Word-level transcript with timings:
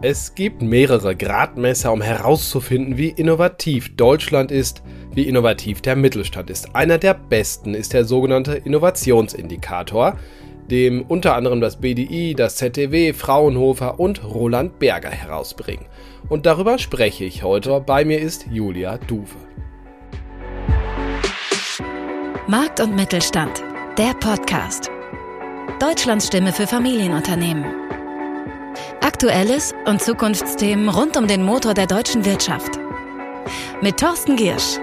Es 0.00 0.36
gibt 0.36 0.62
mehrere 0.62 1.16
Gradmesser, 1.16 1.92
um 1.92 2.00
herauszufinden, 2.00 2.96
wie 2.96 3.08
innovativ 3.08 3.96
Deutschland 3.96 4.52
ist, 4.52 4.80
wie 5.12 5.24
innovativ 5.24 5.80
der 5.80 5.96
Mittelstand 5.96 6.50
ist. 6.50 6.76
Einer 6.76 6.98
der 6.98 7.14
besten 7.14 7.74
ist 7.74 7.94
der 7.94 8.04
sogenannte 8.04 8.52
Innovationsindikator, 8.52 10.16
dem 10.70 11.02
unter 11.02 11.34
anderem 11.34 11.60
das 11.60 11.80
BDI, 11.80 12.34
das 12.36 12.54
ZDW, 12.56 13.12
Fraunhofer 13.12 13.98
und 13.98 14.22
Roland 14.22 14.78
Berger 14.78 15.10
herausbringen. 15.10 15.86
Und 16.28 16.46
darüber 16.46 16.78
spreche 16.78 17.24
ich 17.24 17.42
heute. 17.42 17.80
Bei 17.80 18.04
mir 18.04 18.20
ist 18.20 18.46
Julia 18.52 18.98
Duwe. 18.98 19.26
Markt 22.46 22.78
und 22.78 22.94
Mittelstand, 22.94 23.64
der 23.98 24.14
Podcast. 24.14 24.92
Deutschlands 25.80 26.28
Stimme 26.28 26.52
für 26.52 26.68
Familienunternehmen. 26.68 27.87
Aktuelles 29.00 29.74
und 29.86 30.02
Zukunftsthemen 30.02 30.88
rund 30.88 31.16
um 31.16 31.26
den 31.26 31.42
Motor 31.42 31.74
der 31.74 31.86
deutschen 31.86 32.24
Wirtschaft. 32.24 32.78
Mit 33.80 33.98
Thorsten 33.98 34.36
Giersch. 34.36 34.78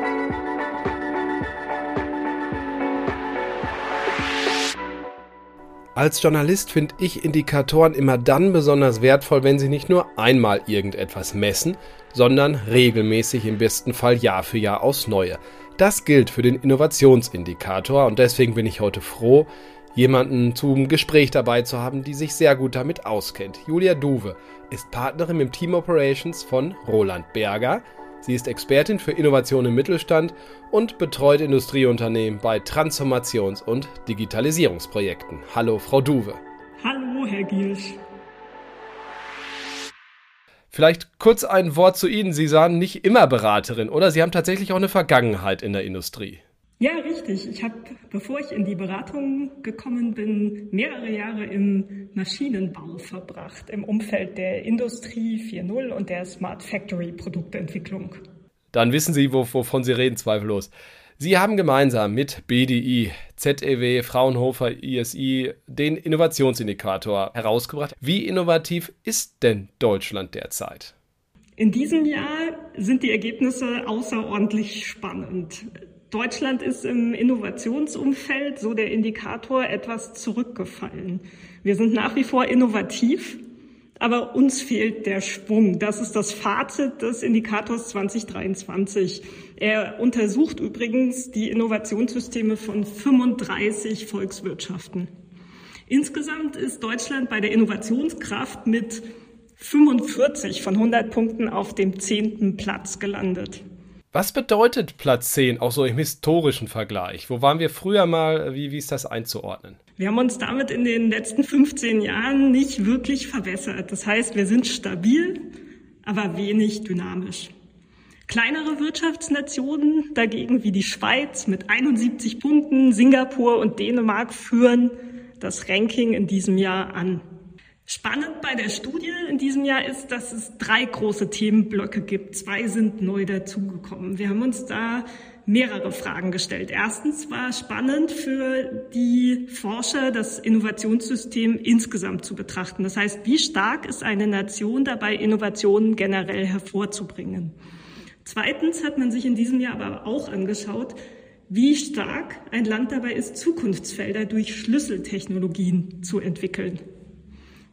Als 5.95 6.21
Journalist 6.21 6.71
finde 6.71 6.93
ich 6.99 7.23
Indikatoren 7.23 7.93
immer 7.93 8.17
dann 8.17 8.51
besonders 8.51 9.01
wertvoll, 9.01 9.43
wenn 9.43 9.59
sie 9.59 9.69
nicht 9.69 9.87
nur 9.87 10.07
einmal 10.17 10.61
irgendetwas 10.67 11.33
messen, 11.33 11.77
sondern 12.13 12.55
regelmäßig 12.55 13.45
im 13.45 13.57
besten 13.57 13.93
Fall 13.93 14.15
Jahr 14.15 14.43
für 14.43 14.57
Jahr 14.57 14.83
aufs 14.83 15.07
Neue. 15.07 15.39
Das 15.77 16.03
gilt 16.03 16.29
für 16.29 16.41
den 16.41 16.55
Innovationsindikator 16.55 18.05
und 18.07 18.19
deswegen 18.19 18.55
bin 18.55 18.65
ich 18.65 18.81
heute 18.81 18.99
froh, 18.99 19.47
jemanden 19.95 20.55
zum 20.55 20.87
Gespräch 20.87 21.31
dabei 21.31 21.61
zu 21.63 21.79
haben, 21.79 22.03
die 22.03 22.13
sich 22.13 22.35
sehr 22.35 22.55
gut 22.55 22.75
damit 22.75 23.05
auskennt. 23.05 23.59
Julia 23.65 23.95
Duwe 23.95 24.35
ist 24.69 24.91
Partnerin 24.91 25.39
im 25.39 25.51
Team 25.51 25.73
Operations 25.73 26.43
von 26.43 26.75
Roland 26.87 27.31
Berger. 27.33 27.81
Sie 28.19 28.33
ist 28.33 28.47
Expertin 28.47 28.99
für 28.99 29.11
Innovation 29.11 29.65
im 29.65 29.75
Mittelstand 29.75 30.33
und 30.71 30.97
betreut 30.97 31.41
Industrieunternehmen 31.41 32.39
bei 32.41 32.57
Transformations- 32.57 33.63
und 33.63 33.87
Digitalisierungsprojekten. 34.07 35.39
Hallo, 35.53 35.79
Frau 35.79 36.01
Duwe. 36.01 36.33
Hallo, 36.83 37.25
Herr 37.27 37.43
Giersch. 37.43 37.93
Vielleicht 40.69 41.19
kurz 41.19 41.45
ein 41.45 41.77
Wort 41.77 41.95
zu 41.95 42.07
Ihnen. 42.07 42.33
Sie 42.33 42.47
sahen 42.47 42.79
nicht 42.79 43.05
immer 43.05 43.27
Beraterin, 43.27 43.87
oder? 43.89 44.11
Sie 44.11 44.21
haben 44.21 44.33
tatsächlich 44.33 44.73
auch 44.73 44.77
eine 44.77 44.89
Vergangenheit 44.89 45.61
in 45.61 45.71
der 45.71 45.85
Industrie. 45.85 46.39
Ja, 46.77 46.91
richtig. 46.97 47.47
Ich 47.47 47.63
habe, 47.63 47.75
bevor 48.11 48.39
ich 48.39 48.51
in 48.51 48.65
die 48.65 48.75
Beratung 48.75 49.63
gekommen 49.63 50.13
bin, 50.13 50.67
mehrere 50.71 51.09
Jahre 51.09 51.45
im 51.45 52.09
Maschinenbau 52.13 52.97
verbracht, 52.97 53.69
im 53.69 53.85
Umfeld 53.85 54.37
der 54.37 54.63
Industrie 54.63 55.37
4.0 55.37 55.89
und 55.91 56.09
der 56.09 56.25
Smart 56.25 56.61
Factory 56.61 57.13
Produktentwicklung. 57.13 58.15
Dann 58.73 58.91
wissen 58.91 59.13
Sie, 59.13 59.31
wovon 59.31 59.85
Sie 59.85 59.93
reden, 59.93 60.17
zweifellos. 60.17 60.69
Sie 61.17 61.37
haben 61.37 61.55
gemeinsam 61.55 62.13
mit 62.13 62.45
BDI, 62.45 63.11
ZEW, 63.37 64.03
Fraunhofer, 64.03 64.83
ISI 64.83 65.53
den 65.65 65.95
Innovationsindikator 65.95 67.31
herausgebracht. 67.33 67.95
Wie 68.01 68.27
innovativ 68.27 68.91
ist 69.03 69.41
denn 69.43 69.69
Deutschland 69.79 70.35
derzeit? 70.35 70.93
In 71.55 71.71
diesem 71.71 72.03
Jahr 72.03 72.27
sind 72.75 73.01
die 73.01 73.11
Ergebnisse 73.11 73.87
außerordentlich 73.87 74.85
spannend. 74.85 75.65
Deutschland 76.15 76.61
ist 76.61 76.85
im 76.85 77.13
Innovationsumfeld, 77.13 78.57
so 78.57 78.73
der 78.73 78.89
Indikator, 78.89 79.65
etwas 79.65 80.13
zurückgefallen. 80.13 81.19
Wir 81.61 81.75
sind 81.75 81.91
nach 81.91 82.15
wie 82.15 82.23
vor 82.23 82.45
innovativ, 82.45 83.37
aber 83.99 84.33
uns 84.33 84.61
fehlt 84.61 85.07
der 85.07 85.19
Schwung. 85.19 85.77
Das 85.77 85.99
ist 85.99 86.13
das 86.13 86.31
Fazit 86.31 87.01
des 87.01 87.21
Indikators 87.21 87.89
2023. 87.89 89.23
Er 89.57 89.99
untersucht 89.99 90.61
übrigens 90.61 91.31
die 91.31 91.49
Innovationssysteme 91.49 92.55
von 92.55 92.85
35 92.85 94.05
Volkswirtschaften. 94.05 95.09
Insgesamt 95.89 96.55
ist 96.55 96.81
Deutschland 96.81 97.29
bei 97.29 97.41
der 97.41 97.51
Innovationskraft 97.51 98.67
mit 98.67 99.03
45 99.57 100.61
von 100.61 100.75
100 100.75 101.11
Punkten 101.11 101.49
auf 101.49 101.75
dem 101.75 101.99
zehnten 101.99 102.55
Platz 102.55 102.99
gelandet. 102.99 103.65
Was 104.15 104.31
bedeutet 104.31 104.95
Platz 104.95 105.33
10 105.33 105.59
auch 105.59 105.73
so 105.73 105.83
im 105.83 105.97
historischen 105.97 106.69
Vergleich? 106.69 107.29
Wo 107.29 107.41
waren 107.41 107.59
wir 107.59 107.69
früher 107.69 108.05
mal? 108.05 108.55
Wie, 108.55 108.71
wie 108.71 108.77
ist 108.77 108.93
das 108.93 109.05
einzuordnen? 109.05 109.75
Wir 109.97 110.07
haben 110.07 110.17
uns 110.17 110.37
damit 110.37 110.71
in 110.71 110.85
den 110.85 111.09
letzten 111.09 111.43
15 111.43 111.99
Jahren 111.99 112.49
nicht 112.49 112.85
wirklich 112.85 113.27
verbessert. 113.27 113.91
Das 113.91 114.07
heißt, 114.07 114.37
wir 114.37 114.45
sind 114.45 114.67
stabil, 114.67 115.41
aber 116.05 116.37
wenig 116.37 116.85
dynamisch. 116.85 117.49
Kleinere 118.27 118.79
Wirtschaftsnationen 118.79 120.11
dagegen 120.13 120.63
wie 120.63 120.71
die 120.71 120.83
Schweiz 120.83 121.47
mit 121.47 121.69
71 121.69 122.39
Punkten, 122.39 122.93
Singapur 122.93 123.57
und 123.57 123.79
Dänemark 123.79 124.33
führen 124.33 124.91
das 125.41 125.67
Ranking 125.67 126.13
in 126.13 126.25
diesem 126.25 126.57
Jahr 126.57 126.93
an. 126.95 127.19
Spannend 127.87 128.41
bei 128.41 128.55
der 128.55 128.69
Studie 128.69 129.11
in 129.29 129.37
diesem 129.37 129.63
Jahr 129.63 129.85
ist, 129.85 130.07
dass 130.07 130.33
es 130.33 130.57
drei 130.57 130.85
große 130.85 131.29
Themenblöcke 131.29 132.01
gibt. 132.01 132.35
Zwei 132.35 132.67
sind 132.67 133.03
neu 133.03 133.25
dazugekommen. 133.25 134.17
Wir 134.17 134.29
haben 134.29 134.41
uns 134.41 134.65
da 134.65 135.05
mehrere 135.45 135.91
Fragen 135.91 136.31
gestellt. 136.31 136.71
Erstens 136.71 137.29
war 137.29 137.53
spannend 137.53 138.11
für 138.11 138.87
die 138.95 139.45
Forscher, 139.49 140.09
das 140.09 140.39
Innovationssystem 140.39 141.59
insgesamt 141.59 142.25
zu 142.25 142.33
betrachten. 142.33 142.81
Das 142.81 142.97
heißt, 142.97 143.19
wie 143.25 143.37
stark 143.37 143.85
ist 143.85 144.01
eine 144.01 144.25
Nation 144.25 144.83
dabei, 144.83 145.13
Innovationen 145.13 145.95
generell 145.95 146.47
hervorzubringen? 146.47 147.51
Zweitens 148.23 148.83
hat 148.83 148.97
man 148.97 149.11
sich 149.11 149.27
in 149.27 149.35
diesem 149.35 149.59
Jahr 149.59 149.79
aber 149.79 150.07
auch 150.07 150.27
angeschaut, 150.29 150.95
wie 151.49 151.75
stark 151.75 152.41
ein 152.49 152.65
Land 152.65 152.91
dabei 152.91 153.13
ist, 153.13 153.37
Zukunftsfelder 153.37 154.25
durch 154.25 154.55
Schlüsseltechnologien 154.55 156.01
zu 156.01 156.19
entwickeln. 156.19 156.79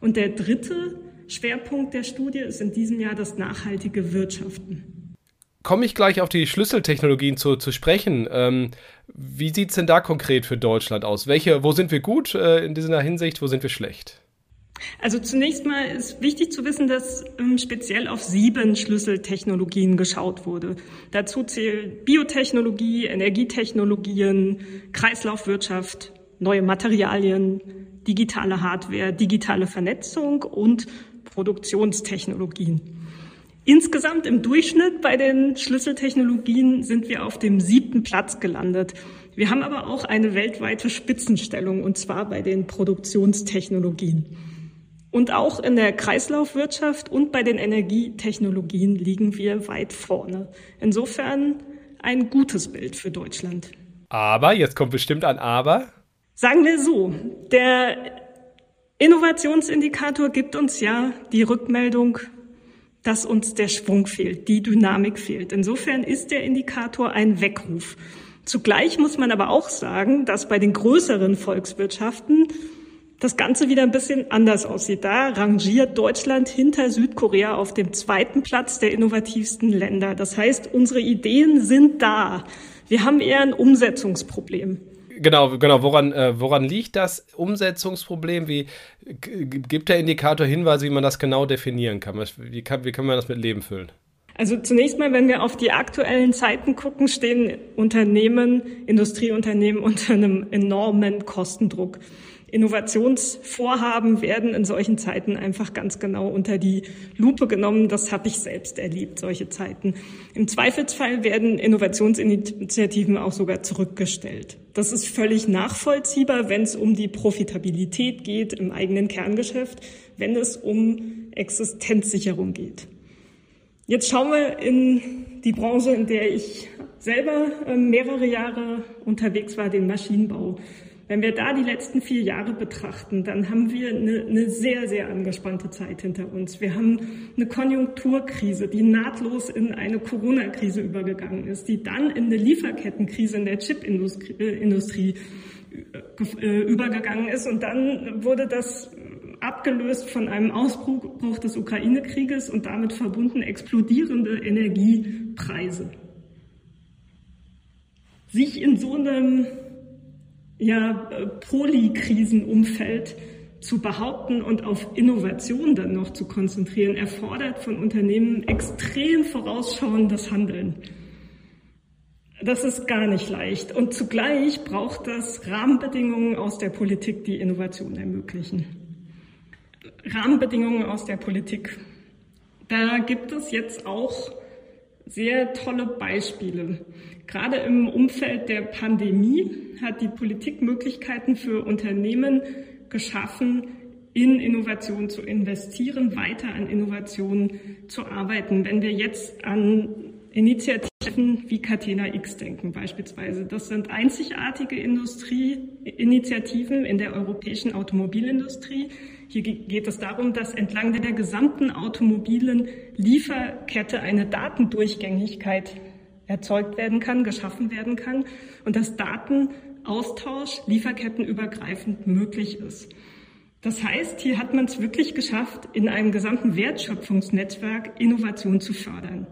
Und 0.03 0.17
der 0.17 0.27
dritte 0.27 0.99
Schwerpunkt 1.29 1.93
der 1.93 2.03
Studie 2.03 2.39
ist 2.39 2.59
in 2.59 2.73
diesem 2.73 2.99
Jahr 2.99 3.15
das 3.15 3.37
nachhaltige 3.37 4.11
Wirtschaften. 4.11 5.15
Komme 5.63 5.85
ich 5.85 5.95
gleich 5.95 6.19
auf 6.19 6.27
die 6.27 6.45
Schlüsseltechnologien 6.45 7.37
zu, 7.37 7.55
zu 7.55 7.71
sprechen. 7.71 8.27
Ähm, 8.29 8.71
wie 9.07 9.53
sieht 9.53 9.69
es 9.69 9.75
denn 9.75 9.87
da 9.87 10.01
konkret 10.01 10.45
für 10.45 10.57
Deutschland 10.57 11.05
aus? 11.05 11.25
Welche, 11.25 11.63
wo 11.63 11.71
sind 11.71 11.89
wir 11.89 12.01
gut 12.01 12.35
äh, 12.35 12.65
in 12.65 12.75
dieser 12.75 13.01
Hinsicht, 13.01 13.41
wo 13.41 13.47
sind 13.47 13.63
wir 13.63 13.69
schlecht? 13.69 14.19
Also 15.01 15.19
zunächst 15.19 15.65
mal 15.65 15.85
ist 15.85 16.21
wichtig 16.21 16.51
zu 16.51 16.65
wissen, 16.65 16.87
dass 16.87 17.23
ähm, 17.39 17.57
speziell 17.57 18.09
auf 18.09 18.21
sieben 18.21 18.75
Schlüsseltechnologien 18.75 19.95
geschaut 19.95 20.45
wurde. 20.45 20.75
Dazu 21.11 21.43
zählen 21.43 22.03
Biotechnologie, 22.03 23.05
Energietechnologien, 23.05 24.59
Kreislaufwirtschaft, 24.91 26.11
neue 26.39 26.61
Materialien, 26.61 27.61
digitale 28.07 28.61
Hardware, 28.61 29.13
digitale 29.13 29.67
Vernetzung 29.67 30.43
und 30.43 30.87
Produktionstechnologien. 31.25 32.81
Insgesamt 33.65 34.25
im 34.25 34.41
Durchschnitt 34.41 35.01
bei 35.01 35.15
den 35.15 35.55
Schlüsseltechnologien 35.55 36.83
sind 36.83 37.07
wir 37.07 37.25
auf 37.25 37.39
dem 37.39 37.61
siebten 37.61 38.03
Platz 38.03 38.41
gelandet. 38.41 38.93
Wir 39.35 39.49
haben 39.49 39.63
aber 39.63 39.87
auch 39.87 40.03
eine 40.03 40.33
weltweite 40.33 40.89
Spitzenstellung, 40.89 41.81
und 41.81 41.97
zwar 41.97 42.29
bei 42.29 42.41
den 42.41 42.67
Produktionstechnologien. 42.67 44.37
Und 45.11 45.31
auch 45.31 45.59
in 45.59 45.75
der 45.75 45.93
Kreislaufwirtschaft 45.93 47.09
und 47.09 47.31
bei 47.31 47.43
den 47.43 47.57
Energietechnologien 47.57 48.95
liegen 48.95 49.37
wir 49.37 49.67
weit 49.67 49.93
vorne. 49.93 50.49
Insofern 50.81 51.63
ein 52.01 52.29
gutes 52.29 52.71
Bild 52.71 52.95
für 52.95 53.11
Deutschland. 53.11 53.71
Aber, 54.09 54.53
jetzt 54.53 54.75
kommt 54.75 54.91
bestimmt 54.91 55.23
ein 55.23 55.39
Aber. 55.39 55.87
Sagen 56.35 56.65
wir 56.65 56.79
so, 56.79 57.13
der 57.51 58.23
Innovationsindikator 58.97 60.29
gibt 60.29 60.55
uns 60.55 60.79
ja 60.79 61.13
die 61.31 61.43
Rückmeldung, 61.43 62.17
dass 63.03 63.25
uns 63.25 63.53
der 63.53 63.67
Schwung 63.67 64.07
fehlt, 64.07 64.47
die 64.47 64.63
Dynamik 64.63 65.19
fehlt. 65.19 65.51
Insofern 65.51 66.03
ist 66.03 66.31
der 66.31 66.43
Indikator 66.43 67.11
ein 67.11 67.39
Weckruf. 67.39 67.97
Zugleich 68.45 68.97
muss 68.97 69.17
man 69.17 69.31
aber 69.31 69.49
auch 69.49 69.69
sagen, 69.69 70.25
dass 70.25 70.47
bei 70.49 70.57
den 70.57 70.73
größeren 70.73 71.35
Volkswirtschaften 71.35 72.47
das 73.19 73.37
Ganze 73.37 73.69
wieder 73.69 73.83
ein 73.83 73.91
bisschen 73.91 74.31
anders 74.31 74.65
aussieht. 74.65 75.03
Da 75.03 75.29
rangiert 75.29 75.97
Deutschland 75.97 76.49
hinter 76.49 76.89
Südkorea 76.89 77.55
auf 77.55 77.73
dem 77.73 77.93
zweiten 77.93 78.41
Platz 78.41 78.79
der 78.79 78.91
innovativsten 78.91 79.69
Länder. 79.69 80.15
Das 80.15 80.35
heißt, 80.35 80.73
unsere 80.73 80.99
Ideen 80.99 81.61
sind 81.61 82.01
da. 82.01 82.43
Wir 82.87 83.05
haben 83.05 83.21
eher 83.21 83.41
ein 83.41 83.53
Umsetzungsproblem. 83.53 84.79
Genau, 85.17 85.57
genau. 85.57 85.81
Woran, 85.83 86.11
äh, 86.11 86.39
woran 86.39 86.63
liegt 86.63 86.95
das 86.95 87.25
Umsetzungsproblem? 87.35 88.47
Wie 88.47 88.67
gibt 89.01 89.89
der 89.89 89.99
Indikator 89.99 90.45
Hinweise, 90.45 90.85
wie 90.85 90.89
man 90.89 91.03
das 91.03 91.19
genau 91.19 91.45
definieren 91.45 91.99
kann? 91.99 92.23
Wie 92.37 92.61
kann, 92.61 92.83
wie 92.83 92.91
kann 92.91 93.05
man 93.05 93.15
das 93.15 93.27
mit 93.27 93.37
Leben 93.37 93.61
füllen? 93.61 93.91
Also 94.35 94.57
zunächst 94.57 94.97
mal, 94.97 95.13
wenn 95.13 95.27
wir 95.27 95.43
auf 95.43 95.57
die 95.57 95.71
aktuellen 95.71 96.33
Zeiten 96.33 96.75
gucken, 96.75 97.07
stehen 97.07 97.59
Unternehmen, 97.75 98.85
Industrieunternehmen 98.87 99.83
unter 99.83 100.13
einem 100.13 100.47
enormen 100.51 101.25
Kostendruck. 101.25 101.99
Innovationsvorhaben 102.53 104.21
werden 104.21 104.53
in 104.53 104.63
solchen 104.63 104.99
Zeiten 104.99 105.35
einfach 105.35 105.73
ganz 105.73 105.97
genau 105.97 106.27
unter 106.27 106.59
die 106.59 106.83
Lupe 107.17 107.47
genommen. 107.47 107.89
Das 107.89 108.11
habe 108.11 108.27
ich 108.27 108.37
selbst 108.37 108.77
erlebt, 108.77 109.17
solche 109.17 109.49
Zeiten. 109.49 109.95
Im 110.35 110.47
Zweifelsfall 110.47 111.23
werden 111.23 111.57
Innovationsinitiativen 111.57 113.17
auch 113.17 113.31
sogar 113.31 113.63
zurückgestellt. 113.63 114.57
Das 114.73 114.91
ist 114.91 115.07
völlig 115.07 115.47
nachvollziehbar, 115.47 116.47
wenn 116.47 116.61
es 116.61 116.75
um 116.75 116.93
die 116.95 117.07
Profitabilität 117.07 118.23
geht 118.23 118.53
im 118.53 118.71
eigenen 118.71 119.07
Kerngeschäft, 119.07 119.79
wenn 120.17 120.35
es 120.35 120.55
um 120.55 121.31
Existenzsicherung 121.31 122.53
geht. 122.53 122.87
Jetzt 123.87 124.11
schauen 124.11 124.29
wir 124.29 124.59
in 124.59 125.41
die 125.43 125.53
Branche, 125.53 125.91
in 125.91 126.05
der 126.05 126.31
ich 126.31 126.69
selber 126.99 127.47
ähm, 127.65 127.89
mehrere 127.89 128.27
Jahre 128.27 128.83
unterwegs 129.05 129.57
war, 129.57 129.69
den 129.69 129.87
Maschinenbau. 129.87 130.59
Wenn 131.13 131.21
wir 131.21 131.35
da 131.35 131.53
die 131.53 131.61
letzten 131.61 132.01
vier 132.01 132.23
Jahre 132.23 132.53
betrachten, 132.53 133.23
dann 133.23 133.47
haben 133.47 133.71
wir 133.71 133.89
eine, 133.89 134.25
eine, 134.27 134.49
sehr, 134.49 134.87
sehr 134.87 135.09
angespannte 135.09 135.69
Zeit 135.69 136.01
hinter 136.01 136.33
uns. 136.33 136.59
Wir 136.59 136.73
haben 136.73 136.99
eine 137.37 137.45
Konjunkturkrise, 137.45 138.67
die 138.67 138.81
nahtlos 138.81 139.51
in 139.51 139.75
eine 139.75 139.99
Corona-Krise 139.99 140.81
übergegangen 140.81 141.45
ist, 141.45 141.67
die 141.67 141.83
dann 141.83 142.09
in 142.09 142.25
eine 142.25 142.37
Lieferkettenkrise 142.37 143.37
in 143.37 143.45
der 143.45 143.59
Chipindustrie 143.59 145.13
äh, 145.93 146.47
äh, 146.47 146.61
übergegangen 146.63 147.27
ist. 147.27 147.45
Und 147.45 147.61
dann 147.61 148.23
wurde 148.23 148.47
das 148.47 148.89
abgelöst 149.39 150.09
von 150.09 150.29
einem 150.29 150.49
Ausbruch 150.49 151.37
des 151.37 151.55
Ukraine-Krieges 151.55 152.49
und 152.49 152.65
damit 152.65 152.91
verbunden 152.91 153.43
explodierende 153.43 154.39
Energiepreise. 154.43 155.91
Sich 158.29 158.59
in 158.59 158.77
so 158.77 158.95
einem 158.95 159.45
ja, 160.65 161.09
äh, 161.11 161.27
Polykrisenumfeld 161.27 163.15
zu 163.59 163.81
behaupten 163.81 164.41
und 164.41 164.65
auf 164.65 164.87
Innovation 164.95 165.75
dann 165.75 165.93
noch 165.93 166.11
zu 166.11 166.27
konzentrieren, 166.27 166.95
erfordert 166.95 167.59
von 167.59 167.77
Unternehmen 167.77 168.43
extrem 168.43 169.23
vorausschauendes 169.23 170.31
Handeln. 170.31 170.75
Das 172.41 172.65
ist 172.65 172.87
gar 172.87 173.07
nicht 173.07 173.29
leicht. 173.29 173.73
Und 173.73 173.93
zugleich 173.93 174.65
braucht 174.65 175.07
das 175.07 175.47
Rahmenbedingungen 175.47 176.35
aus 176.35 176.57
der 176.57 176.69
Politik, 176.69 177.23
die 177.23 177.39
Innovation 177.39 177.95
ermöglichen. 177.95 178.65
Rahmenbedingungen 180.05 180.83
aus 180.83 181.05
der 181.05 181.15
Politik. 181.15 181.79
Da 182.67 182.97
gibt 182.97 183.31
es 183.31 183.51
jetzt 183.51 183.85
auch 183.85 184.31
sehr 185.05 185.53
tolle 185.53 185.85
Beispiele. 185.85 186.85
Gerade 187.27 187.57
im 187.57 187.87
Umfeld 187.87 188.49
der 188.49 188.61
Pandemie 188.61 189.51
hat 189.81 190.01
die 190.01 190.07
Politik 190.07 190.61
Möglichkeiten 190.61 191.35
für 191.35 191.65
Unternehmen 191.65 192.41
geschaffen, 192.89 193.67
in 194.13 194.39
Innovation 194.39 195.09
zu 195.09 195.21
investieren, 195.21 196.15
weiter 196.15 196.53
an 196.53 196.69
Innovation 196.69 197.59
zu 197.87 198.05
arbeiten. 198.05 198.63
Wenn 198.63 198.81
wir 198.81 198.91
jetzt 198.91 199.43
an 199.43 200.13
Initiativen 200.33 201.43
wie 201.47 201.61
Catena 201.61 202.13
X 202.13 202.35
denken 202.37 202.71
beispielsweise. 202.71 203.45
Das 203.45 203.67
sind 203.67 203.91
einzigartige 203.91 204.75
Industrieinitiativen 204.75 206.85
in 206.85 206.97
der 206.97 207.13
europäischen 207.13 207.73
Automobilindustrie. 207.73 208.89
Hier 209.27 209.43
geht 209.43 209.87
es 209.87 209.99
darum, 209.99 210.33
dass 210.33 210.55
entlang 210.55 210.99
der 210.99 211.11
gesamten 211.11 211.69
automobilen 211.69 212.67
Lieferkette 212.95 213.99
eine 213.99 214.25
Datendurchgängigkeit 214.25 215.79
erzeugt 216.27 216.77
werden 216.77 216.99
kann, 216.99 217.23
geschaffen 217.23 217.71
werden 217.71 217.95
kann 217.95 218.25
und 218.65 218.75
dass 218.75 218.95
Datenaustausch 218.95 220.61
lieferkettenübergreifend 220.67 222.07
möglich 222.07 222.59
ist. 222.59 222.93
Das 223.61 223.81
heißt, 223.81 224.19
hier 224.19 224.37
hat 224.39 224.53
man 224.53 224.65
es 224.65 224.81
wirklich 224.81 225.15
geschafft, 225.15 225.69
in 225.71 225.87
einem 225.87 226.11
gesamten 226.11 226.55
Wertschöpfungsnetzwerk 226.55 227.99
Innovation 227.99 228.59
zu 228.59 228.73
fördern. 228.73 229.25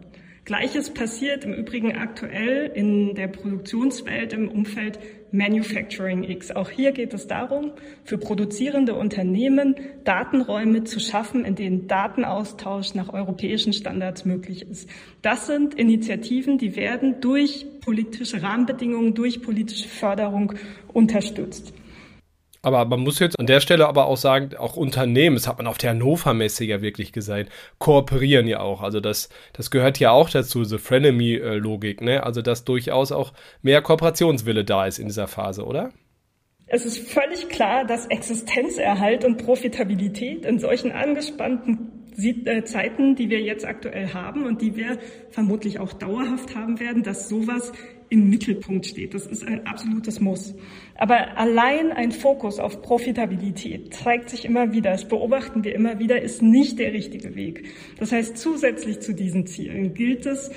Gleiches 0.43 0.89
passiert 0.89 1.45
im 1.45 1.53
Übrigen 1.53 1.95
aktuell 1.95 2.71
in 2.73 3.13
der 3.13 3.27
Produktionswelt 3.27 4.33
im 4.33 4.49
Umfeld 4.49 4.97
Manufacturing 5.31 6.23
X. 6.23 6.51
Auch 6.51 6.71
hier 6.71 6.91
geht 6.93 7.13
es 7.13 7.27
darum, 7.27 7.71
für 8.03 8.17
produzierende 8.17 8.95
Unternehmen 8.95 9.75
Datenräume 10.03 10.83
zu 10.83 10.99
schaffen, 10.99 11.45
in 11.45 11.53
denen 11.53 11.87
Datenaustausch 11.87 12.95
nach 12.95 13.13
europäischen 13.13 13.71
Standards 13.71 14.25
möglich 14.25 14.67
ist. 14.67 14.89
Das 15.21 15.45
sind 15.45 15.75
Initiativen, 15.75 16.57
die 16.57 16.75
werden 16.75 17.21
durch 17.21 17.67
politische 17.79 18.41
Rahmenbedingungen, 18.41 19.13
durch 19.13 19.43
politische 19.43 19.87
Förderung 19.87 20.53
unterstützt. 20.91 21.71
Aber 22.63 22.85
man 22.85 22.99
muss 22.99 23.17
jetzt 23.19 23.39
an 23.39 23.47
der 23.47 23.59
Stelle 23.59 23.87
aber 23.87 24.05
auch 24.05 24.17
sagen, 24.17 24.55
auch 24.55 24.75
Unternehmen, 24.75 25.35
das 25.35 25.47
hat 25.47 25.57
man 25.57 25.65
auf 25.65 25.79
der 25.79 25.91
Hannover 25.91 26.33
Messe 26.33 26.63
ja 26.63 26.81
wirklich 26.81 27.11
gesagt, 27.11 27.49
kooperieren 27.79 28.47
ja 28.47 28.59
auch. 28.59 28.81
Also 28.81 28.99
das, 28.99 29.29
das 29.53 29.71
gehört 29.71 29.99
ja 29.99 30.11
auch 30.11 30.29
dazu, 30.29 30.63
so 30.63 30.77
Frenemy-Logik, 30.77 32.01
ne? 32.01 32.23
Also 32.23 32.43
dass 32.43 32.63
durchaus 32.63 33.11
auch 33.11 33.33
mehr 33.63 33.81
Kooperationswille 33.81 34.63
da 34.63 34.85
ist 34.85 34.99
in 34.99 35.07
dieser 35.07 35.27
Phase, 35.27 35.65
oder? 35.65 35.91
Es 36.67 36.85
ist 36.85 36.99
völlig 37.09 37.49
klar, 37.49 37.85
dass 37.85 38.05
Existenzerhalt 38.05 39.25
und 39.25 39.43
Profitabilität 39.43 40.45
in 40.45 40.59
solchen 40.59 40.91
angespannten 40.91 42.00
Zeiten, 42.65 43.15
die 43.15 43.29
wir 43.29 43.41
jetzt 43.41 43.65
aktuell 43.65 44.13
haben 44.13 44.45
und 44.45 44.61
die 44.61 44.75
wir 44.75 44.97
vermutlich 45.29 45.79
auch 45.79 45.93
dauerhaft 45.93 46.55
haben 46.55 46.79
werden, 46.79 47.03
dass 47.03 47.29
sowas 47.29 47.71
im 48.09 48.29
Mittelpunkt 48.29 48.85
steht. 48.85 49.13
Das 49.13 49.25
ist 49.25 49.47
ein 49.47 49.65
absolutes 49.65 50.19
Muss. 50.19 50.53
Aber 50.95 51.37
allein 51.37 51.91
ein 51.91 52.11
Fokus 52.11 52.59
auf 52.59 52.81
Profitabilität 52.81 53.93
zeigt 53.93 54.29
sich 54.29 54.43
immer 54.43 54.73
wieder, 54.73 54.91
das 54.91 55.07
beobachten 55.07 55.63
wir 55.63 55.73
immer 55.73 55.97
wieder, 55.99 56.21
ist 56.21 56.41
nicht 56.41 56.77
der 56.77 56.91
richtige 56.91 57.35
Weg. 57.35 57.69
Das 57.97 58.11
heißt, 58.11 58.37
zusätzlich 58.37 58.99
zu 58.99 59.13
diesen 59.13 59.47
Zielen 59.47 59.93
gilt 59.93 60.25
es, 60.25 60.51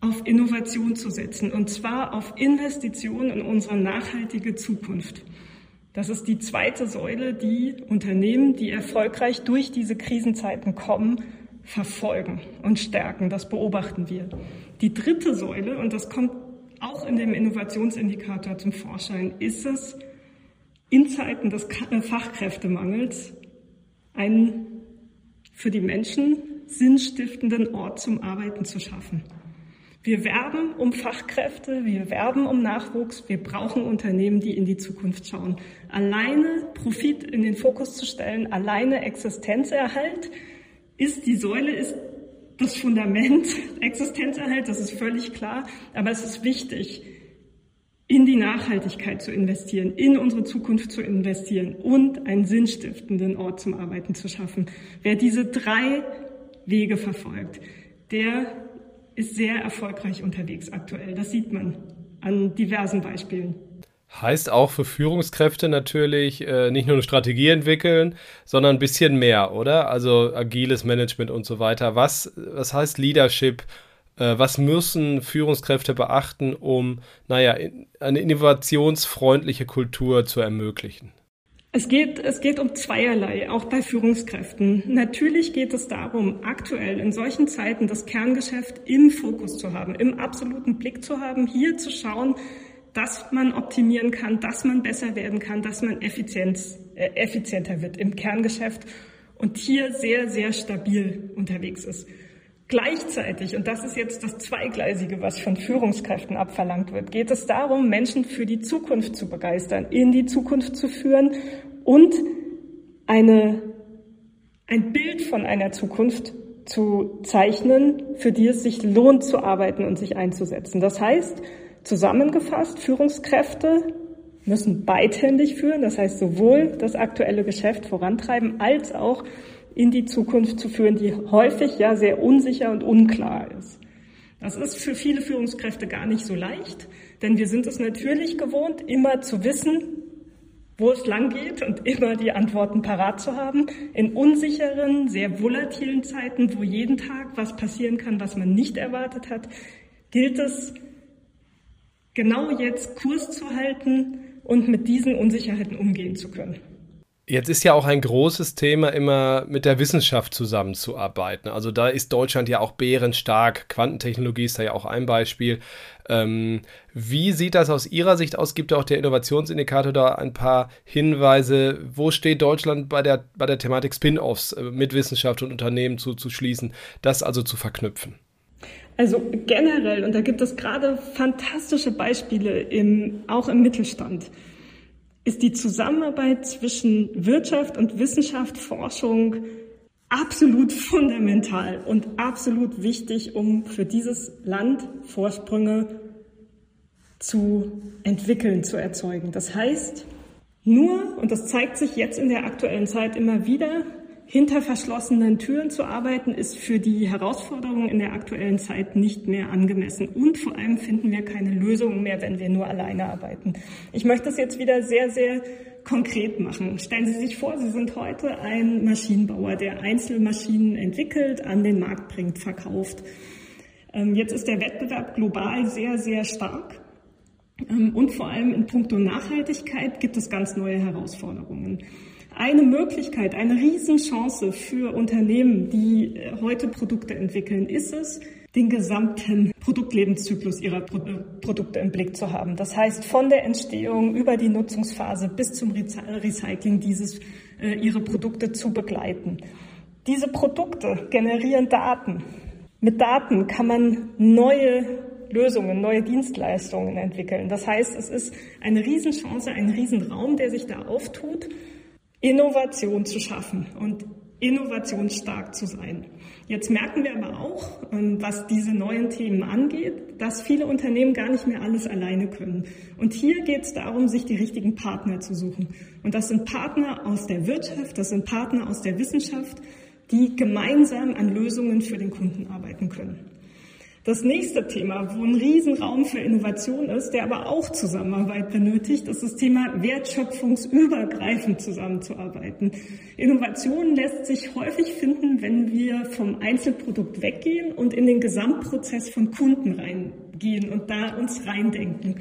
auf 0.00 0.26
Innovation 0.26 0.96
zu 0.96 1.10
setzen, 1.10 1.52
und 1.52 1.70
zwar 1.70 2.12
auf 2.12 2.34
Investitionen 2.36 3.30
in 3.30 3.42
unsere 3.42 3.76
nachhaltige 3.76 4.56
Zukunft. 4.56 5.22
Das 5.92 6.08
ist 6.08 6.26
die 6.26 6.38
zweite 6.38 6.86
Säule, 6.86 7.34
die 7.34 7.76
Unternehmen, 7.88 8.56
die 8.56 8.70
erfolgreich 8.70 9.42
durch 9.42 9.72
diese 9.72 9.94
Krisenzeiten 9.94 10.74
kommen, 10.74 11.22
verfolgen 11.62 12.40
und 12.62 12.78
stärken. 12.78 13.28
Das 13.28 13.48
beobachten 13.48 14.08
wir. 14.08 14.28
Die 14.80 14.94
dritte 14.94 15.34
Säule, 15.34 15.78
und 15.78 15.92
das 15.92 16.08
kommt 16.08 16.32
auch 16.80 17.06
in 17.06 17.16
dem 17.16 17.34
Innovationsindikator 17.34 18.58
zum 18.58 18.72
Vorschein, 18.72 19.34
ist 19.38 19.66
es, 19.66 19.98
in 20.88 21.08
Zeiten 21.08 21.50
des 21.50 21.66
äh, 21.90 22.02
Fachkräftemangels 22.02 23.34
einen 24.14 24.66
für 25.52 25.70
die 25.70 25.80
Menschen 25.80 26.38
sinnstiftenden 26.66 27.74
Ort 27.74 28.00
zum 28.00 28.22
Arbeiten 28.22 28.64
zu 28.64 28.80
schaffen. 28.80 29.22
Wir 30.04 30.24
werben 30.24 30.72
um 30.74 30.92
Fachkräfte, 30.92 31.84
wir 31.84 32.10
werben 32.10 32.46
um 32.46 32.60
Nachwuchs, 32.60 33.28
wir 33.28 33.40
brauchen 33.40 33.84
Unternehmen, 33.84 34.40
die 34.40 34.56
in 34.56 34.64
die 34.64 34.76
Zukunft 34.76 35.28
schauen. 35.28 35.56
Alleine 35.88 36.66
Profit 36.74 37.22
in 37.22 37.42
den 37.42 37.54
Fokus 37.54 37.96
zu 37.96 38.04
stellen, 38.04 38.52
alleine 38.52 39.04
Existenzerhalt 39.04 40.30
ist 40.96 41.24
die 41.24 41.36
Säule, 41.36 41.72
ist 41.76 41.94
das 42.58 42.76
Fundament, 42.76 43.46
Existenzerhalt, 43.80 44.68
das 44.68 44.80
ist 44.80 44.92
völlig 44.92 45.34
klar, 45.34 45.68
aber 45.94 46.10
es 46.10 46.24
ist 46.24 46.42
wichtig, 46.42 47.02
in 48.08 48.26
die 48.26 48.36
Nachhaltigkeit 48.36 49.22
zu 49.22 49.30
investieren, 49.30 49.92
in 49.94 50.18
unsere 50.18 50.42
Zukunft 50.42 50.90
zu 50.90 51.00
investieren 51.00 51.76
und 51.76 52.26
einen 52.26 52.44
sinnstiftenden 52.44 53.36
Ort 53.36 53.60
zum 53.60 53.74
Arbeiten 53.74 54.16
zu 54.16 54.28
schaffen. 54.28 54.66
Wer 55.02 55.14
diese 55.14 55.46
drei 55.46 56.02
Wege 56.66 56.96
verfolgt, 56.96 57.60
der 58.10 58.61
ist 59.14 59.36
sehr 59.36 59.56
erfolgreich 59.56 60.22
unterwegs 60.22 60.72
aktuell. 60.72 61.14
Das 61.14 61.30
sieht 61.30 61.52
man 61.52 61.76
an 62.20 62.54
diversen 62.54 63.00
Beispielen. 63.00 63.54
Heißt 64.20 64.50
auch 64.50 64.70
für 64.70 64.84
Führungskräfte 64.84 65.68
natürlich 65.68 66.46
äh, 66.46 66.70
nicht 66.70 66.86
nur 66.86 66.96
eine 66.96 67.02
Strategie 67.02 67.48
entwickeln, 67.48 68.16
sondern 68.44 68.76
ein 68.76 68.78
bisschen 68.78 69.16
mehr, 69.16 69.52
oder? 69.52 69.88
Also 69.88 70.34
agiles 70.34 70.84
Management 70.84 71.30
und 71.30 71.46
so 71.46 71.58
weiter. 71.58 71.94
Was, 71.94 72.32
was 72.36 72.74
heißt 72.74 72.98
Leadership? 72.98 73.62
Äh, 74.16 74.38
was 74.38 74.58
müssen 74.58 75.22
Führungskräfte 75.22 75.94
beachten, 75.94 76.54
um, 76.54 77.00
naja, 77.26 77.56
eine 78.00 78.20
innovationsfreundliche 78.20 79.64
Kultur 79.64 80.26
zu 80.26 80.40
ermöglichen? 80.40 81.12
Es 81.74 81.88
geht, 81.88 82.18
es 82.18 82.42
geht 82.42 82.60
um 82.60 82.74
zweierlei, 82.74 83.48
auch 83.48 83.64
bei 83.64 83.80
Führungskräften. 83.80 84.82
Natürlich 84.88 85.54
geht 85.54 85.72
es 85.72 85.88
darum, 85.88 86.44
aktuell 86.44 87.00
in 87.00 87.12
solchen 87.12 87.48
Zeiten 87.48 87.86
das 87.86 88.04
Kerngeschäft 88.04 88.82
im 88.84 89.10
Fokus 89.10 89.56
zu 89.56 89.72
haben, 89.72 89.94
im 89.94 90.18
absoluten 90.18 90.78
Blick 90.78 91.02
zu 91.02 91.18
haben, 91.20 91.46
hier 91.46 91.78
zu 91.78 91.90
schauen, 91.90 92.34
dass 92.92 93.32
man 93.32 93.54
optimieren 93.54 94.10
kann, 94.10 94.38
dass 94.38 94.64
man 94.64 94.82
besser 94.82 95.16
werden 95.16 95.38
kann, 95.38 95.62
dass 95.62 95.80
man 95.80 96.02
Effizienz, 96.02 96.78
äh, 96.94 97.08
effizienter 97.14 97.80
wird 97.80 97.96
im 97.96 98.16
Kerngeschäft 98.16 98.82
und 99.36 99.56
hier 99.56 99.94
sehr, 99.94 100.28
sehr 100.28 100.52
stabil 100.52 101.30
unterwegs 101.36 101.86
ist. 101.86 102.06
Gleichzeitig, 102.72 103.54
und 103.54 103.68
das 103.68 103.84
ist 103.84 103.98
jetzt 103.98 104.24
das 104.24 104.38
Zweigleisige, 104.38 105.20
was 105.20 105.38
von 105.38 105.56
Führungskräften 105.56 106.38
abverlangt 106.38 106.90
wird, 106.90 107.10
geht 107.10 107.30
es 107.30 107.44
darum, 107.44 107.90
Menschen 107.90 108.24
für 108.24 108.46
die 108.46 108.60
Zukunft 108.60 109.14
zu 109.14 109.28
begeistern, 109.28 109.88
in 109.90 110.10
die 110.10 110.24
Zukunft 110.24 110.74
zu 110.74 110.88
führen 110.88 111.32
und 111.84 112.14
eine, 113.06 113.60
ein 114.68 114.90
Bild 114.90 115.20
von 115.20 115.44
einer 115.44 115.72
Zukunft 115.72 116.32
zu 116.64 117.20
zeichnen, 117.24 118.16
für 118.16 118.32
die 118.32 118.46
es 118.46 118.62
sich 118.62 118.82
lohnt 118.82 119.22
zu 119.22 119.44
arbeiten 119.44 119.84
und 119.84 119.98
sich 119.98 120.16
einzusetzen. 120.16 120.80
Das 120.80 120.98
heißt, 120.98 121.42
zusammengefasst, 121.82 122.78
Führungskräfte 122.78 123.82
müssen 124.46 124.86
beidhändig 124.86 125.56
führen, 125.56 125.82
das 125.82 125.98
heißt 125.98 126.18
sowohl 126.18 126.68
das 126.78 126.94
aktuelle 126.94 127.44
Geschäft 127.44 127.84
vorantreiben 127.84 128.62
als 128.62 128.94
auch 128.94 129.24
in 129.74 129.90
die 129.90 130.04
Zukunft 130.04 130.60
zu 130.60 130.68
führen, 130.68 130.96
die 130.96 131.12
häufig 131.12 131.78
ja 131.78 131.96
sehr 131.96 132.22
unsicher 132.22 132.70
und 132.70 132.82
unklar 132.82 133.50
ist. 133.58 133.80
Das 134.40 134.56
ist 134.56 134.76
für 134.76 134.94
viele 134.94 135.20
Führungskräfte 135.20 135.86
gar 135.86 136.06
nicht 136.06 136.26
so 136.26 136.34
leicht, 136.34 136.88
denn 137.22 137.38
wir 137.38 137.46
sind 137.46 137.66
es 137.66 137.78
natürlich 137.78 138.38
gewohnt, 138.38 138.82
immer 138.86 139.20
zu 139.20 139.44
wissen, 139.44 140.02
wo 140.78 140.90
es 140.90 141.06
lang 141.06 141.30
geht 141.30 141.62
und 141.62 141.86
immer 141.86 142.16
die 142.16 142.32
Antworten 142.32 142.82
parat 142.82 143.20
zu 143.20 143.36
haben. 143.36 143.66
In 143.94 144.14
unsicheren, 144.14 145.08
sehr 145.08 145.40
volatilen 145.40 146.02
Zeiten, 146.02 146.56
wo 146.56 146.64
jeden 146.64 146.96
Tag 146.96 147.36
was 147.36 147.54
passieren 147.56 147.98
kann, 147.98 148.18
was 148.18 148.36
man 148.36 148.52
nicht 148.52 148.76
erwartet 148.76 149.30
hat, 149.30 149.48
gilt 150.10 150.38
es, 150.40 150.74
genau 152.14 152.50
jetzt 152.58 152.96
Kurs 152.96 153.30
zu 153.30 153.54
halten 153.54 154.18
und 154.44 154.68
mit 154.68 154.88
diesen 154.88 155.14
Unsicherheiten 155.14 155.76
umgehen 155.76 156.16
zu 156.16 156.30
können. 156.30 156.58
Jetzt 157.24 157.48
ist 157.48 157.62
ja 157.62 157.72
auch 157.72 157.84
ein 157.84 158.00
großes 158.00 158.56
Thema 158.56 158.88
immer 158.88 159.44
mit 159.46 159.64
der 159.64 159.78
Wissenschaft 159.78 160.34
zusammenzuarbeiten. 160.34 161.48
Also 161.48 161.70
da 161.70 161.86
ist 161.86 162.12
Deutschland 162.12 162.48
ja 162.48 162.58
auch 162.58 162.72
bärenstark. 162.72 163.68
Quantentechnologie 163.68 164.44
ist 164.44 164.58
da 164.58 164.64
ja 164.64 164.72
auch 164.72 164.84
ein 164.84 165.06
Beispiel. 165.06 165.60
Ähm, 166.08 166.62
wie 166.92 167.30
sieht 167.30 167.54
das 167.54 167.70
aus 167.70 167.86
Ihrer 167.86 168.16
Sicht 168.16 168.36
aus? 168.36 168.56
Gibt 168.56 168.72
auch 168.72 168.82
der 168.82 168.98
Innovationsindikator 168.98 169.92
da 169.92 170.16
ein 170.16 170.32
paar 170.32 170.68
Hinweise? 170.82 171.78
Wo 171.94 172.10
steht 172.10 172.42
Deutschland 172.42 172.88
bei 172.88 173.02
der, 173.02 173.24
bei 173.36 173.46
der 173.46 173.58
Thematik 173.58 173.94
Spin-offs 173.94 174.52
äh, 174.52 174.64
mit 174.64 174.92
Wissenschaft 174.92 175.42
und 175.42 175.52
Unternehmen 175.52 175.98
zuzuschließen, 175.98 176.74
das 177.02 177.22
also 177.22 177.42
zu 177.44 177.56
verknüpfen? 177.56 178.16
Also 178.96 179.22
generell, 179.46 180.02
und 180.02 180.12
da 180.12 180.22
gibt 180.22 180.40
es 180.40 180.56
gerade 180.56 180.98
fantastische 181.14 181.92
Beispiele 181.92 182.62
im, 182.62 183.22
auch 183.28 183.48
im 183.48 183.62
Mittelstand 183.62 184.30
ist 185.24 185.42
die 185.42 185.52
Zusammenarbeit 185.52 186.46
zwischen 186.46 187.10
Wirtschaft 187.14 187.76
und 187.76 187.98
Wissenschaft, 187.98 188.58
Forschung 188.58 189.44
absolut 190.08 190.72
fundamental 190.72 191.82
und 191.86 192.06
absolut 192.18 192.82
wichtig, 192.82 193.34
um 193.34 193.64
für 193.64 193.86
dieses 193.86 194.32
Land 194.44 194.86
Vorsprünge 195.04 196.00
zu 197.18 197.82
entwickeln, 198.02 198.64
zu 198.64 198.76
erzeugen. 198.76 199.32
Das 199.32 199.54
heißt, 199.54 200.06
nur, 200.64 201.16
und 201.18 201.30
das 201.30 201.46
zeigt 201.46 201.78
sich 201.78 201.96
jetzt 201.96 202.18
in 202.18 202.28
der 202.28 202.44
aktuellen 202.44 202.86
Zeit 202.86 203.16
immer 203.16 203.46
wieder, 203.46 203.84
hinter 204.32 204.62
verschlossenen 204.62 205.38
Türen 205.38 205.68
zu 205.68 205.84
arbeiten, 205.84 206.32
ist 206.32 206.56
für 206.56 206.78
die 206.78 207.06
Herausforderungen 207.06 207.90
in 207.90 207.98
der 207.98 208.14
aktuellen 208.14 208.58
Zeit 208.58 208.96
nicht 208.96 209.28
mehr 209.28 209.50
angemessen. 209.50 210.08
Und 210.08 210.38
vor 210.38 210.56
allem 210.56 210.78
finden 210.78 211.10
wir 211.10 211.22
keine 211.22 211.50
Lösungen 211.50 212.02
mehr, 212.02 212.22
wenn 212.22 212.38
wir 212.38 212.48
nur 212.48 212.66
alleine 212.66 213.10
arbeiten. 213.10 213.52
Ich 213.92 214.06
möchte 214.06 214.30
es 214.30 214.38
jetzt 214.38 214.58
wieder 214.58 214.82
sehr, 214.84 215.10
sehr 215.10 215.42
konkret 215.84 216.40
machen. 216.40 216.78
Stellen 216.78 217.04
Sie 217.04 217.20
sich 217.20 217.36
vor, 217.36 217.58
Sie 217.58 217.68
sind 217.72 217.94
heute 217.94 218.38
ein 218.38 218.86
Maschinenbauer, 218.86 219.56
der 219.56 219.82
Einzelmaschinen 219.82 220.76
entwickelt, 220.76 221.44
an 221.44 221.62
den 221.62 221.78
Markt 221.78 222.08
bringt, 222.14 222.38
verkauft. 222.38 223.04
Ähm, 223.92 224.14
jetzt 224.14 224.32
ist 224.32 224.48
der 224.48 224.58
Wettbewerb 224.62 225.14
global 225.14 225.66
sehr, 225.66 225.98
sehr 225.98 226.24
stark. 226.24 226.80
Ähm, 227.68 227.94
und 227.94 228.12
vor 228.12 228.28
allem 228.28 228.54
in 228.54 228.64
puncto 228.64 228.98
Nachhaltigkeit 228.98 230.00
gibt 230.00 230.16
es 230.16 230.30
ganz 230.30 230.56
neue 230.56 230.78
Herausforderungen 230.78 231.84
eine 232.42 232.62
Möglichkeit, 232.62 233.36
eine 233.36 233.54
Riesenchance 233.54 234.50
für 234.50 234.92
Unternehmen, 234.92 235.70
die 235.70 236.16
äh, 236.16 236.32
heute 236.40 236.66
Produkte 236.66 237.14
entwickeln, 237.14 237.68
ist 237.68 237.94
es, 237.94 238.18
den 238.56 238.68
gesamten 238.68 239.52
Produktlebenszyklus 239.60 240.60
ihrer 240.60 240.80
Produkte 240.80 241.78
im 241.78 241.92
Blick 241.92 242.16
zu 242.16 242.32
haben. 242.32 242.56
Das 242.56 242.76
heißt, 242.76 243.04
von 243.04 243.30
der 243.30 243.44
Entstehung 243.44 244.16
über 244.16 244.36
die 244.36 244.48
Nutzungsphase 244.48 245.28
bis 245.28 245.52
zum 245.52 245.70
Recycling 245.70 246.80
dieses, 246.80 247.20
äh, 247.60 247.74
ihre 247.80 248.00
Produkte 248.00 248.50
zu 248.50 248.72
begleiten. 248.72 249.36
Diese 250.08 250.26
Produkte 250.26 251.06
generieren 251.10 251.68
Daten. 251.68 252.24
Mit 252.80 253.00
Daten 253.00 253.46
kann 253.46 253.68
man 253.68 254.10
neue 254.18 254.98
Lösungen, 255.30 255.80
neue 255.80 256.02
Dienstleistungen 256.02 256.96
entwickeln. 256.96 257.48
Das 257.48 257.68
heißt, 257.68 257.96
es 257.96 258.10
ist 258.10 258.34
eine 258.60 258.84
Riesenchance, 258.84 259.48
ein 259.48 259.70
Riesenraum, 259.70 260.36
der 260.36 260.50
sich 260.50 260.66
da 260.66 260.82
auftut 260.82 261.48
Innovation 262.22 263.04
zu 263.04 263.20
schaffen 263.20 263.66
und 263.78 264.06
innovationsstark 264.38 265.54
zu 265.54 265.66
sein. 265.66 266.06
Jetzt 266.48 266.70
merken 266.70 267.04
wir 267.04 267.16
aber 267.16 267.38
auch, 267.38 267.80
ähm, 267.92 268.20
was 268.20 268.46
diese 268.46 268.72
neuen 268.72 269.10
Themen 269.10 269.42
angeht, 269.42 270.20
dass 270.20 270.42
viele 270.42 270.66
Unternehmen 270.66 271.14
gar 271.14 271.30
nicht 271.30 271.46
mehr 271.46 271.62
alles 271.62 271.86
alleine 271.86 272.28
können. 272.28 272.64
Und 272.96 273.12
hier 273.12 273.42
geht 273.42 273.62
es 273.62 273.72
darum, 273.72 274.08
sich 274.08 274.24
die 274.24 274.36
richtigen 274.36 274.74
Partner 274.74 275.20
zu 275.20 275.34
suchen. 275.34 275.68
Und 276.02 276.14
das 276.14 276.28
sind 276.28 276.44
Partner 276.44 277.06
aus 277.06 277.26
der 277.26 277.46
Wirtschaft, 277.46 277.98
das 277.98 278.10
sind 278.10 278.24
Partner 278.24 278.68
aus 278.68 278.82
der 278.82 278.98
Wissenschaft, 278.98 279.58
die 280.10 280.34
gemeinsam 280.34 281.14
an 281.14 281.28
Lösungen 281.28 281.80
für 281.80 281.98
den 281.98 282.10
Kunden 282.10 282.48
arbeiten 282.48 282.88
können. 282.88 283.31
Das 284.04 284.24
nächste 284.24 284.66
Thema, 284.66 285.16
wo 285.16 285.22
ein 285.22 285.36
Riesenraum 285.36 286.04
für 286.04 286.18
Innovation 286.18 286.88
ist, 286.88 287.10
der 287.10 287.22
aber 287.22 287.46
auch 287.46 287.70
Zusammenarbeit 287.70 288.50
benötigt, 288.50 289.06
ist 289.06 289.22
das 289.22 289.36
Thema 289.36 289.80
wertschöpfungsübergreifend 289.80 291.60
zusammenzuarbeiten. 291.60 292.72
Innovation 293.16 293.94
lässt 293.94 294.26
sich 294.26 294.56
häufig 294.56 294.92
finden, 294.94 295.40
wenn 295.40 295.70
wir 295.70 296.06
vom 296.06 296.40
Einzelprodukt 296.40 297.22
weggehen 297.22 297.70
und 297.70 297.94
in 297.94 298.06
den 298.06 298.18
Gesamtprozess 298.18 299.08
von 299.08 299.30
Kunden 299.30 299.78
reingehen 299.78 300.72
und 300.72 300.90
da 300.90 301.14
uns 301.14 301.46
reindenken. 301.46 302.16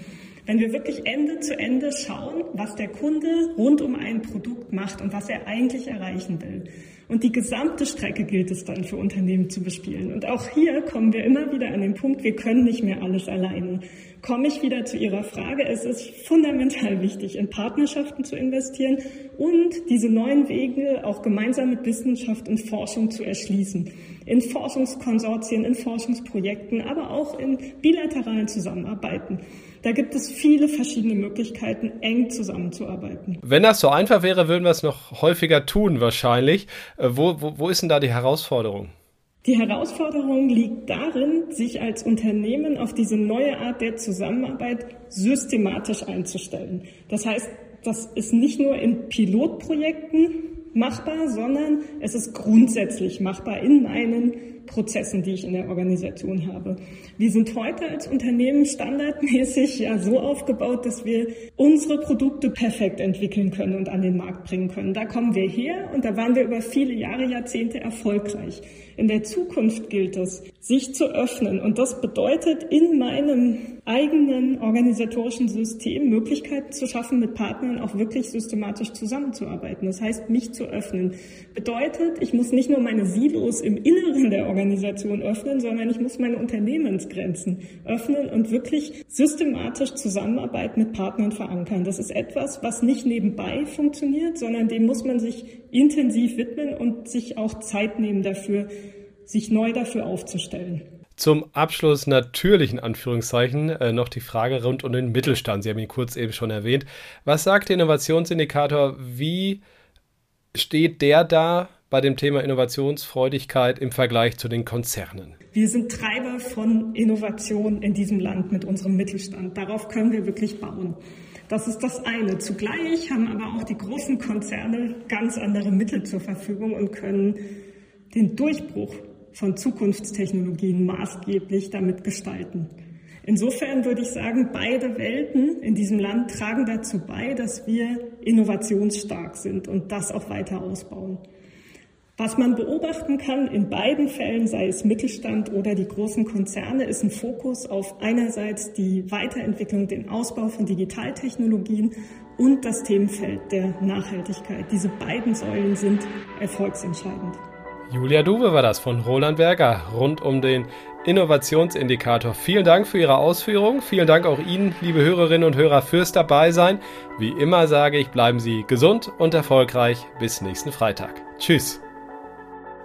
Wenn 0.52 0.60
wir 0.60 0.74
wirklich 0.74 1.06
Ende 1.06 1.40
zu 1.40 1.58
Ende 1.58 1.94
schauen, 1.94 2.44
was 2.52 2.76
der 2.76 2.90
Kunde 2.90 3.56
rund 3.58 3.82
um 3.82 3.96
ein 3.96 4.22
Produkt 4.22 4.74
macht 4.74 5.02
und 5.02 5.14
was 5.14 5.30
er 5.30 5.48
eigentlich 5.48 5.88
erreichen 5.88 6.42
will. 6.42 6.66
Und 7.08 7.24
die 7.24 7.32
gesamte 7.32 7.86
Strecke 7.86 8.26
gilt 8.26 8.52
es 8.52 8.66
dann 8.66 8.84
für 8.84 8.98
Unternehmen 8.98 9.50
zu 9.50 9.64
bespielen. 9.64 10.12
Und 10.12 10.26
auch 10.26 10.50
hier 10.50 10.82
kommen 10.82 11.14
wir 11.14 11.24
immer 11.24 11.50
wieder 11.54 11.70
an 11.70 11.80
den 11.80 11.94
Punkt, 11.94 12.26
wir 12.26 12.36
können 12.36 12.66
nicht 12.66 12.84
mehr 12.84 13.02
alles 13.02 13.30
alleine. 13.30 13.80
Komme 14.22 14.50
ich 14.50 14.62
wieder 14.62 14.84
zu 14.84 14.98
Ihrer 14.98 15.24
Frage. 15.24 15.66
Es 15.66 15.86
ist 15.86 16.10
fundamental 16.28 17.02
wichtig, 17.02 17.38
in 17.38 17.50
Partnerschaften 17.50 18.26
zu 18.26 18.36
investieren 18.36 18.98
und 19.38 19.90
diese 19.90 20.10
neuen 20.10 20.50
Wege 20.50 21.06
auch 21.06 21.22
gemeinsam 21.22 21.70
mit 21.70 21.86
Wissenschaft 21.86 22.50
und 22.50 22.60
Forschung 22.60 23.10
zu 23.10 23.24
erschließen. 23.24 23.90
In 24.26 24.42
Forschungskonsortien, 24.42 25.64
in 25.64 25.76
Forschungsprojekten, 25.76 26.82
aber 26.82 27.10
auch 27.10 27.40
in 27.40 27.58
bilateralen 27.82 28.50
Zusammenarbeiten. 28.50 29.40
Da 29.84 29.92
gibt 29.92 30.14
es 30.14 30.30
viele 30.30 30.68
verschiedene 30.68 31.16
Möglichkeiten, 31.16 31.92
eng 32.02 32.30
zusammenzuarbeiten. 32.30 33.40
Wenn 33.42 33.64
das 33.64 33.80
so 33.80 33.90
einfach 33.90 34.22
wäre, 34.22 34.48
würden 34.48 34.64
wir 34.64 34.72
es 34.72 34.84
noch 34.84 35.22
häufiger 35.22 35.66
tun 35.66 36.00
wahrscheinlich. 36.00 36.68
Äh, 36.98 37.10
wo, 37.12 37.42
wo, 37.42 37.54
wo 37.58 37.70
ist 37.70 37.82
denn 37.82 37.90
da 37.90 38.00
die 38.00 38.12
Herausforderung? 38.12 38.90
Die 39.48 39.58
Herausforderung 39.58 40.50
liegt 40.50 40.88
darin, 40.88 41.46
sich 41.50 41.82
als 41.82 42.04
Unternehmen 42.04 42.78
auf 42.78 42.94
diese 42.94 43.18
neue 43.18 43.58
Art 43.58 43.82
der 43.82 43.96
Zusammenarbeit 43.96 44.86
systematisch 45.10 46.04
einzustellen. 46.04 46.84
Das 47.10 47.26
heißt, 47.26 47.50
das 47.84 48.06
ist 48.14 48.34
nicht 48.34 48.60
nur 48.60 48.76
in 48.76 49.10
Pilotprojekten 49.10 50.52
machbar, 50.76 51.28
sondern 51.28 51.80
es 52.02 52.14
ist 52.14 52.34
grundsätzlich 52.36 53.20
machbar 53.20 53.60
in 53.62 53.82
meinen 53.82 54.61
Prozessen, 54.72 55.22
die 55.22 55.34
ich 55.34 55.44
in 55.44 55.54
der 55.54 55.68
Organisation 55.70 56.48
habe. 56.48 56.78
Wir 57.18 57.30
sind 57.30 57.56
heute 57.56 57.88
als 57.90 58.08
Unternehmen 58.08 58.66
standardmäßig 58.66 59.80
ja 59.80 59.98
so 59.98 60.20
aufgebaut, 60.20 60.86
dass 60.86 61.04
wir 61.06 61.28
unsere 61.58 62.00
Produkte 62.00 62.50
perfekt 62.50 63.00
entwickeln 63.00 63.52
können 63.52 63.76
und 63.76 63.90
an 63.90 64.02
den 64.02 64.18
Markt 64.18 64.48
bringen 64.48 64.70
können. 64.70 64.94
Da 64.94 65.06
kommen 65.06 65.36
wir 65.36 65.48
her 65.48 65.92
und 65.94 66.06
da 66.06 66.16
waren 66.16 66.36
wir 66.36 66.44
über 66.44 66.62
viele 66.62 66.94
Jahre, 66.94 67.26
Jahrzehnte 67.26 67.82
erfolgreich. 67.82 68.62
In 68.98 69.08
der 69.08 69.24
Zukunft 69.24 69.90
gilt 69.90 70.16
es, 70.16 70.44
sich 70.60 70.94
zu 70.94 71.06
öffnen 71.06 71.60
und 71.60 71.78
das 71.78 72.02
bedeutet 72.02 72.64
in 72.70 72.98
meinem 72.98 73.58
eigenen 73.86 74.62
organisatorischen 74.62 75.48
System 75.48 76.10
Möglichkeiten 76.10 76.72
zu 76.72 76.86
schaffen, 76.86 77.20
mit 77.20 77.34
Partnern 77.34 77.80
auch 77.80 77.98
wirklich 77.98 78.30
systematisch 78.30 78.92
zusammenzuarbeiten. 78.94 79.88
Das 79.88 80.02
heißt, 80.02 80.30
mich 80.30 80.54
zu 80.54 80.66
öffnen. 80.66 81.16
Bedeutet, 81.56 82.22
ich 82.22 82.32
muss 82.34 82.52
nicht 82.52 82.70
nur 82.70 82.80
meine 82.80 83.06
Silos 83.06 83.60
im 83.62 83.78
Inneren 83.78 84.30
der 84.30 84.48
Organisation 84.48 84.61
öffnen, 85.22 85.60
sondern 85.60 85.90
ich 85.90 86.00
muss 86.00 86.20
meine 86.20 86.38
Unternehmensgrenzen 86.38 87.60
öffnen 87.86 88.30
und 88.30 88.52
wirklich 88.52 89.04
systematisch 89.08 89.94
Zusammenarbeit 89.94 90.78
mit 90.78 90.94
Partnern 90.94 91.32
verankern. 91.32 91.84
Das 91.84 92.00
ist 92.00 92.12
etwas, 92.12 92.62
was 92.64 92.82
nicht 92.82 93.06
nebenbei 93.06 93.66
funktioniert, 93.66 94.38
sondern 94.38 94.68
dem 94.68 94.86
muss 94.86 95.04
man 95.04 95.20
sich 95.20 95.46
intensiv 95.72 96.38
widmen 96.38 96.76
und 96.76 97.08
sich 97.08 97.38
auch 97.38 97.60
Zeit 97.60 98.00
nehmen 98.00 98.24
dafür, 98.24 98.68
sich 99.26 99.50
neu 99.50 99.72
dafür 99.74 100.06
aufzustellen. 100.06 100.82
Zum 101.16 101.46
Abschluss 101.54 102.08
natürlich 102.08 102.72
in 102.74 102.80
Anführungszeichen 102.80 103.70
äh, 103.70 103.92
noch 103.94 104.10
die 104.10 104.22
Frage 104.22 104.64
rund 104.64 104.84
um 104.84 104.92
den 104.92 105.12
Mittelstand. 105.12 105.64
Sie 105.64 105.70
haben 105.70 105.78
ihn 105.78 105.88
kurz 105.88 106.16
eben 106.16 106.34
schon 106.34 106.50
erwähnt. 106.50 106.86
Was 107.26 107.44
sagt 107.44 107.70
der 107.70 107.76
Innovationsindikator? 107.76 108.96
Wie 109.00 109.62
steht 110.56 111.02
der 111.02 111.24
da 111.24 111.70
bei 111.92 112.02
dem 112.02 112.16
Thema 112.16 112.42
Innovationsfreudigkeit 112.42 113.78
im 113.78 113.92
Vergleich 113.92 114.38
zu 114.38 114.48
den 114.48 114.64
Konzernen? 114.64 115.36
Wir 115.52 115.68
sind 115.68 115.92
Treiber 115.92 116.40
von 116.40 116.96
Innovation 116.96 117.82
in 117.82 117.94
diesem 117.94 118.20
Land 118.20 118.52
mit 118.52 118.64
unserem 118.64 118.96
Mittelstand. 118.96 119.58
Darauf 119.58 119.90
können 119.90 120.14
wir 120.14 120.26
wirklich 120.26 120.62
bauen. 120.62 120.96
Das 121.50 121.68
ist 121.68 121.80
das 121.80 122.04
eine. 122.06 122.38
Zugleich 122.38 123.12
haben 123.12 123.28
aber 123.28 123.58
auch 123.58 123.64
die 123.66 123.78
großen 123.78 124.20
Konzerne 124.20 124.96
ganz 125.10 125.38
andere 125.38 125.70
Mittel 125.70 126.04
zur 126.04 126.22
Verfügung 126.22 126.74
und 126.74 126.94
können 126.94 127.36
den 128.16 128.38
Durchbruch 128.38 128.96
von 129.34 129.58
Zukunftstechnologien 129.58 130.86
maßgeblich 130.86 131.72
damit 131.72 132.06
gestalten. 132.06 132.70
Insofern 133.24 133.84
würde 133.84 134.02
ich 134.02 134.12
sagen, 134.12 134.52
beide 134.54 134.98
Welten 134.98 135.62
in 135.62 135.76
diesem 135.76 136.00
Land 136.00 136.32
tragen 136.32 136.66
dazu 136.66 137.00
bei, 137.06 137.34
dass 137.34 137.68
wir 137.68 138.00
innovationsstark 138.22 139.36
sind 139.36 139.68
und 139.68 139.92
das 139.92 140.10
auch 140.12 140.30
weiter 140.30 140.62
ausbauen. 140.62 141.20
Was 142.24 142.38
man 142.38 142.56
beobachten 142.56 143.18
kann 143.18 143.48
in 143.48 143.68
beiden 143.68 144.08
Fällen, 144.08 144.46
sei 144.46 144.68
es 144.68 144.86
Mittelstand 144.86 145.52
oder 145.52 145.74
die 145.74 145.88
großen 145.88 146.24
Konzerne, 146.24 146.84
ist 146.84 147.04
ein 147.04 147.10
Fokus 147.10 147.66
auf 147.66 147.96
einerseits 148.00 148.74
die 148.74 149.10
Weiterentwicklung, 149.10 149.88
den 149.88 150.08
Ausbau 150.08 150.48
von 150.48 150.68
Digitaltechnologien 150.68 151.96
und 152.38 152.64
das 152.64 152.84
Themenfeld 152.84 153.52
der 153.52 153.74
Nachhaltigkeit. 153.82 154.66
Diese 154.72 154.90
beiden 155.00 155.34
Säulen 155.34 155.76
sind 155.76 156.02
erfolgsentscheidend. 156.40 157.40
Julia 157.92 158.22
Duwe 158.22 158.54
war 158.54 158.62
das 158.62 158.78
von 158.78 159.00
Roland 159.00 159.38
Berger 159.38 159.82
rund 159.92 160.22
um 160.22 160.44
den 160.44 160.68
Innovationsindikator. 161.06 162.36
Vielen 162.36 162.66
Dank 162.66 162.86
für 162.86 163.00
Ihre 163.00 163.18
Ausführungen. 163.18 163.82
Vielen 163.82 164.06
Dank 164.06 164.28
auch 164.28 164.38
Ihnen, 164.38 164.76
liebe 164.82 165.02
Hörerinnen 165.02 165.48
und 165.48 165.56
Hörer, 165.56 165.82
fürs 165.82 166.12
Dabeisein. 166.12 166.82
Wie 167.18 167.30
immer 167.30 167.66
sage 167.66 167.98
ich, 167.98 168.10
bleiben 168.10 168.40
Sie 168.40 168.64
gesund 168.68 169.12
und 169.18 169.34
erfolgreich. 169.34 170.06
Bis 170.20 170.42
nächsten 170.42 170.72
Freitag. 170.72 171.20
Tschüss. 171.40 171.82